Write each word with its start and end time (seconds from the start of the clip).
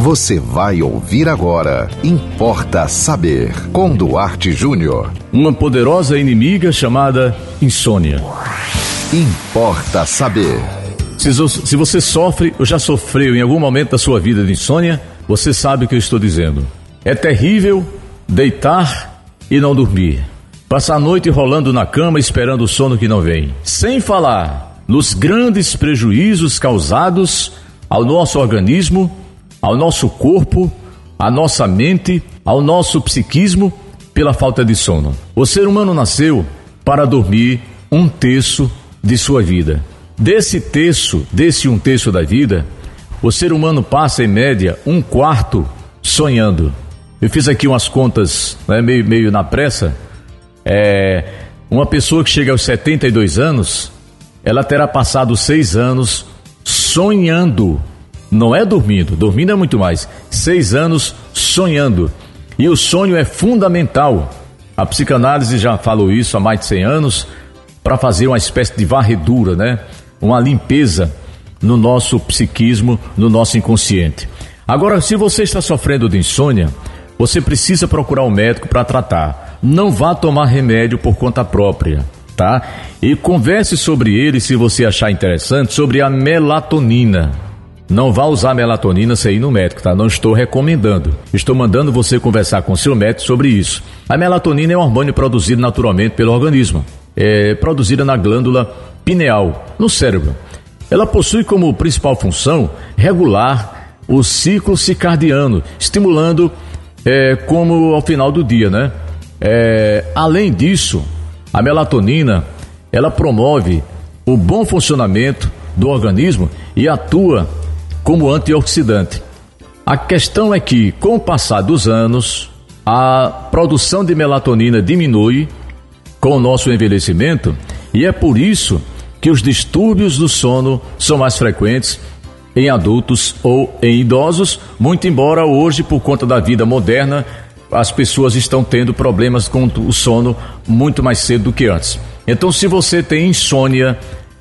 Você 0.00 0.40
vai 0.40 0.80
ouvir 0.80 1.28
agora. 1.28 1.86
Importa 2.02 2.88
saber. 2.88 3.52
Com 3.70 3.94
Duarte 3.94 4.50
Júnior. 4.50 5.12
Uma 5.30 5.52
poderosa 5.52 6.18
inimiga 6.18 6.72
chamada 6.72 7.36
insônia. 7.60 8.24
Importa 9.12 10.06
saber. 10.06 10.58
Se, 11.18 11.76
você 11.76 12.00
sofre 12.00 12.54
ou 12.58 12.64
já 12.64 12.78
sofreu 12.78 13.36
em 13.36 13.42
algum 13.42 13.60
momento 13.60 13.90
da 13.90 13.98
sua 13.98 14.18
vida 14.18 14.42
de 14.42 14.52
insônia, 14.52 14.98
você 15.28 15.52
sabe 15.52 15.84
o 15.84 15.88
que 15.88 15.96
eu 15.96 15.98
estou 15.98 16.18
dizendo. 16.18 16.66
É 17.04 17.14
terrível 17.14 17.84
deitar 18.26 19.22
e 19.50 19.60
não 19.60 19.74
dormir. 19.74 20.24
Passar 20.66 20.94
a 20.94 21.00
noite 21.00 21.28
rolando 21.28 21.74
na 21.74 21.84
cama 21.84 22.18
esperando 22.18 22.64
o 22.64 22.68
sono 22.68 22.96
que 22.96 23.06
não 23.06 23.20
vem. 23.20 23.54
Sem 23.62 24.00
falar 24.00 24.82
nos 24.88 25.12
grandes 25.12 25.76
prejuízos 25.76 26.58
causados 26.58 27.52
ao 27.86 28.02
nosso 28.02 28.38
organismo 28.38 29.19
ao 29.60 29.76
nosso 29.76 30.08
corpo, 30.08 30.70
à 31.18 31.30
nossa 31.30 31.66
mente, 31.66 32.22
ao 32.44 32.60
nosso 32.60 33.00
psiquismo 33.00 33.72
pela 34.14 34.32
falta 34.32 34.64
de 34.64 34.74
sono. 34.74 35.14
O 35.34 35.46
ser 35.46 35.66
humano 35.66 35.94
nasceu 35.94 36.44
para 36.84 37.04
dormir 37.04 37.60
um 37.90 38.08
terço 38.08 38.70
de 39.02 39.16
sua 39.16 39.42
vida. 39.42 39.84
Desse 40.18 40.60
terço, 40.60 41.26
desse 41.32 41.68
um 41.68 41.78
terço 41.78 42.12
da 42.12 42.22
vida, 42.22 42.66
o 43.22 43.30
ser 43.30 43.52
humano 43.52 43.82
passa 43.82 44.24
em 44.24 44.28
média 44.28 44.78
um 44.86 45.00
quarto 45.00 45.66
sonhando. 46.02 46.72
Eu 47.20 47.28
fiz 47.28 47.48
aqui 47.48 47.68
umas 47.68 47.88
contas 47.88 48.56
né, 48.66 48.80
meio, 48.80 49.04
meio 49.04 49.30
na 49.30 49.44
pressa. 49.44 49.94
É, 50.64 51.24
uma 51.70 51.86
pessoa 51.86 52.24
que 52.24 52.30
chega 52.30 52.52
aos 52.52 52.62
72 52.62 53.38
anos, 53.38 53.92
ela 54.42 54.64
terá 54.64 54.88
passado 54.88 55.36
seis 55.36 55.76
anos 55.76 56.26
sonhando 56.64 57.80
não 58.30 58.54
é 58.54 58.64
dormindo, 58.64 59.16
dormindo 59.16 59.50
é 59.50 59.54
muito 59.54 59.78
mais. 59.78 60.08
Seis 60.30 60.74
anos 60.74 61.14
sonhando. 61.32 62.10
E 62.58 62.68
o 62.68 62.76
sonho 62.76 63.16
é 63.16 63.24
fundamental. 63.24 64.30
A 64.76 64.86
psicanálise 64.86 65.58
já 65.58 65.76
falou 65.76 66.12
isso 66.12 66.36
há 66.36 66.40
mais 66.40 66.60
de 66.60 66.66
100 66.66 66.84
anos 66.84 67.26
para 67.82 67.96
fazer 67.96 68.26
uma 68.28 68.38
espécie 68.38 68.76
de 68.76 68.84
varredura, 68.84 69.56
né? 69.56 69.80
Uma 70.20 70.38
limpeza 70.38 71.12
no 71.60 71.76
nosso 71.76 72.20
psiquismo, 72.20 72.98
no 73.16 73.28
nosso 73.28 73.58
inconsciente. 73.58 74.28
Agora, 74.66 75.00
se 75.00 75.16
você 75.16 75.42
está 75.42 75.60
sofrendo 75.60 76.08
de 76.08 76.18
insônia, 76.18 76.68
você 77.18 77.40
precisa 77.40 77.88
procurar 77.88 78.22
um 78.24 78.30
médico 78.30 78.68
para 78.68 78.84
tratar. 78.84 79.58
Não 79.62 79.90
vá 79.90 80.14
tomar 80.14 80.46
remédio 80.46 80.96
por 80.96 81.16
conta 81.16 81.44
própria, 81.44 82.04
tá? 82.36 82.62
E 83.02 83.16
converse 83.16 83.76
sobre 83.76 84.14
ele, 84.14 84.40
se 84.40 84.54
você 84.54 84.86
achar 84.86 85.10
interessante, 85.10 85.74
sobre 85.74 86.00
a 86.00 86.08
melatonina. 86.08 87.49
Não 87.90 88.12
vá 88.12 88.24
usar 88.24 88.54
melatonina 88.54 89.16
sem 89.16 89.34
ir 89.34 89.40
no 89.40 89.50
médico, 89.50 89.82
tá? 89.82 89.96
Não 89.96 90.06
estou 90.06 90.32
recomendando. 90.32 91.12
Estou 91.34 91.56
mandando 91.56 91.90
você 91.90 92.20
conversar 92.20 92.62
com 92.62 92.76
seu 92.76 92.94
médico 92.94 93.22
sobre 93.22 93.48
isso. 93.48 93.82
A 94.08 94.16
melatonina 94.16 94.72
é 94.72 94.76
um 94.76 94.80
hormônio 94.80 95.12
produzido 95.12 95.60
naturalmente 95.60 96.12
pelo 96.12 96.30
organismo. 96.30 96.84
É 97.16 97.56
produzida 97.56 98.04
na 98.04 98.16
glândula 98.16 98.72
pineal, 99.04 99.66
no 99.76 99.90
cérebro. 99.90 100.36
Ela 100.88 101.04
possui 101.04 101.42
como 101.42 101.74
principal 101.74 102.14
função 102.14 102.70
regular 102.96 103.96
o 104.06 104.22
ciclo 104.22 104.76
circadiano, 104.76 105.60
estimulando 105.76 106.50
é, 107.04 107.34
como 107.34 107.92
ao 107.92 108.02
final 108.02 108.30
do 108.30 108.44
dia, 108.44 108.70
né? 108.70 108.92
É, 109.40 110.04
além 110.14 110.52
disso, 110.52 111.02
a 111.52 111.60
melatonina 111.60 112.44
ela 112.92 113.10
promove 113.10 113.82
o 114.24 114.36
bom 114.36 114.64
funcionamento 114.64 115.50
do 115.76 115.88
organismo 115.88 116.48
e 116.76 116.88
atua 116.88 117.48
como 118.10 118.28
antioxidante. 118.28 119.22
A 119.86 119.96
questão 119.96 120.52
é 120.52 120.58
que, 120.58 120.90
com 120.90 121.14
o 121.14 121.20
passar 121.20 121.60
dos 121.60 121.86
anos, 121.86 122.50
a 122.84 123.30
produção 123.52 124.04
de 124.04 124.16
melatonina 124.16 124.82
diminui 124.82 125.48
com 126.18 126.30
o 126.30 126.40
nosso 126.40 126.72
envelhecimento 126.72 127.56
e 127.94 128.04
é 128.04 128.10
por 128.10 128.36
isso 128.36 128.82
que 129.20 129.30
os 129.30 129.40
distúrbios 129.40 130.18
do 130.18 130.28
sono 130.28 130.82
são 130.98 131.18
mais 131.18 131.38
frequentes 131.38 132.00
em 132.56 132.68
adultos 132.68 133.36
ou 133.44 133.72
em 133.80 134.00
idosos, 134.00 134.58
muito 134.76 135.06
embora 135.06 135.46
hoje, 135.46 135.84
por 135.84 136.00
conta 136.00 136.26
da 136.26 136.40
vida 136.40 136.66
moderna, 136.66 137.24
as 137.70 137.92
pessoas 137.92 138.34
estão 138.34 138.64
tendo 138.64 138.92
problemas 138.92 139.46
com 139.46 139.70
o 139.86 139.92
sono 139.92 140.36
muito 140.66 141.00
mais 141.00 141.20
cedo 141.20 141.44
do 141.44 141.52
que 141.52 141.68
antes. 141.68 141.96
Então, 142.26 142.50
se 142.50 142.66
você 142.66 143.04
tem 143.04 143.28
insônia, 143.28 143.96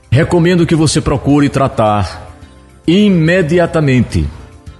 recomendo 0.09 0.65
que 0.65 0.73
você 0.73 0.99
procure 0.99 1.49
tratar 1.49 2.28
imediatamente, 2.89 4.25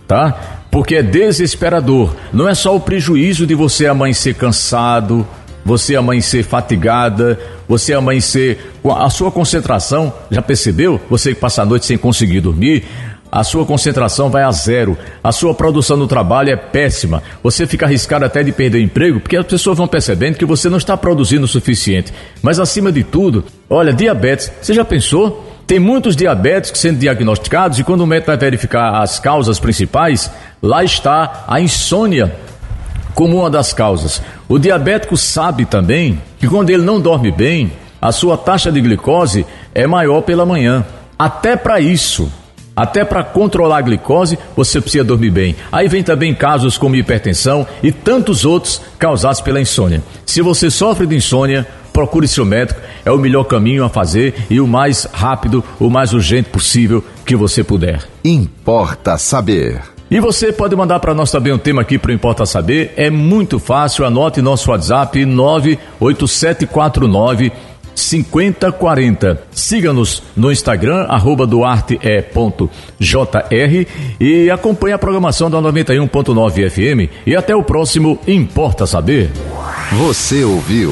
tá? 0.07 0.65
Porque 0.71 0.95
é 0.95 1.03
desesperador. 1.03 2.15
Não 2.33 2.47
é 2.47 2.55
só 2.55 2.75
o 2.75 2.79
prejuízo 2.79 3.45
de 3.45 3.55
você 3.55 3.87
amanhecer 3.87 4.35
cansado, 4.35 5.27
você 5.63 5.95
amanhecer 5.95 6.43
fatigada, 6.43 7.39
você 7.67 7.93
amanhecer 7.93 8.73
com 8.81 8.91
a 8.91 9.09
sua 9.09 9.31
concentração, 9.31 10.13
já 10.31 10.41
percebeu? 10.41 10.99
Você 11.09 11.33
que 11.33 11.39
passa 11.39 11.61
a 11.61 11.65
noite 11.65 11.85
sem 11.85 11.97
conseguir 11.97 12.41
dormir, 12.41 12.85
a 13.31 13.43
sua 13.43 13.65
concentração 13.65 14.29
vai 14.29 14.41
a 14.41 14.51
zero, 14.51 14.97
a 15.23 15.31
sua 15.31 15.53
produção 15.53 15.95
no 15.95 16.07
trabalho 16.07 16.49
é 16.49 16.55
péssima, 16.55 17.21
você 17.43 17.67
fica 17.67 17.85
arriscado 17.85 18.25
até 18.25 18.41
de 18.41 18.51
perder 18.51 18.81
emprego, 18.81 19.19
porque 19.19 19.37
as 19.37 19.45
pessoas 19.45 19.77
vão 19.77 19.87
percebendo 19.87 20.37
que 20.37 20.45
você 20.45 20.67
não 20.67 20.77
está 20.77 20.97
produzindo 20.97 21.45
o 21.45 21.47
suficiente. 21.47 22.11
Mas 22.41 22.59
acima 22.59 22.91
de 22.91 23.03
tudo, 23.03 23.45
olha, 23.69 23.93
diabetes, 23.93 24.51
você 24.59 24.73
já 24.73 24.83
pensou? 24.83 25.48
Tem 25.69 25.77
muitos 25.77 26.15
diabéticos 26.15 26.81
sendo 26.81 26.97
diagnosticados 26.97 27.77
e 27.77 27.83
quando 27.83 28.01
o 28.01 28.07
médico 28.07 28.31
vai 28.31 28.37
verificar 28.37 29.03
as 29.03 29.19
causas 29.19 29.59
principais, 29.59 30.31
lá 30.63 30.83
está 30.83 31.43
a 31.47 31.61
insônia 31.61 32.35
como 33.13 33.37
uma 33.37 33.51
das 33.51 33.71
causas. 33.71 34.19
O 34.47 34.57
diabético 34.57 35.15
sabe 35.15 35.65
também 35.65 36.19
que 36.39 36.47
quando 36.47 36.71
ele 36.71 36.81
não 36.81 36.99
dorme 36.99 37.31
bem, 37.31 37.71
a 38.01 38.11
sua 38.11 38.35
taxa 38.35 38.71
de 38.71 38.81
glicose 38.81 39.45
é 39.75 39.85
maior 39.85 40.23
pela 40.23 40.43
manhã. 40.43 40.83
Até 41.19 41.55
para 41.55 41.79
isso, 41.79 42.31
até 42.75 43.05
para 43.05 43.23
controlar 43.23 43.77
a 43.77 43.81
glicose, 43.81 44.39
você 44.55 44.81
precisa 44.81 45.03
dormir 45.03 45.29
bem. 45.29 45.55
Aí 45.71 45.87
vem 45.87 46.01
também 46.01 46.33
casos 46.33 46.79
como 46.79 46.95
hipertensão 46.95 47.67
e 47.83 47.91
tantos 47.91 48.43
outros 48.43 48.81
causados 48.97 49.39
pela 49.39 49.61
insônia. 49.61 50.01
Se 50.25 50.41
você 50.41 50.71
sofre 50.71 51.05
de 51.05 51.15
insônia, 51.15 51.67
procure 51.91 52.27
seu 52.27 52.45
médico, 52.45 52.79
é 53.05 53.11
o 53.11 53.17
melhor 53.17 53.43
caminho 53.43 53.83
a 53.83 53.89
fazer 53.89 54.33
e 54.49 54.59
o 54.59 54.67
mais 54.67 55.07
rápido, 55.11 55.63
o 55.79 55.89
mais 55.89 56.13
urgente 56.13 56.49
possível 56.49 57.03
que 57.25 57.35
você 57.35 57.63
puder. 57.63 58.03
Importa 58.23 59.17
saber. 59.17 59.81
E 60.11 60.19
você 60.19 60.51
pode 60.51 60.75
mandar 60.75 60.99
para 60.99 61.13
nós 61.13 61.29
também 61.29 61.53
um 61.53 61.57
tema 61.57 61.83
aqui 61.83 61.99
para 61.99 62.11
Importa 62.11 62.43
Saber. 62.43 62.91
É 62.97 63.11
muito 63.11 63.59
fácil, 63.59 64.05
anote 64.05 64.41
nosso 64.41 64.71
WhatsApp 64.71 65.23
98749 65.23 67.51
5040. 67.93 69.43
Siga-nos 69.51 70.23
no 70.35 70.51
Instagram, 70.51 71.03
arroba 71.03 71.45
duarte.jr 71.45 72.69
e 74.19 74.49
acompanhe 74.49 74.93
a 74.93 74.97
programação 74.97 75.47
da 75.49 75.61
91.9 75.61 76.69
FM. 76.69 77.11
E 77.27 77.35
até 77.35 77.55
o 77.55 77.61
próximo 77.61 78.17
Importa 78.27 78.87
Saber. 78.87 79.29
Você 79.91 80.43
ouviu 80.43 80.91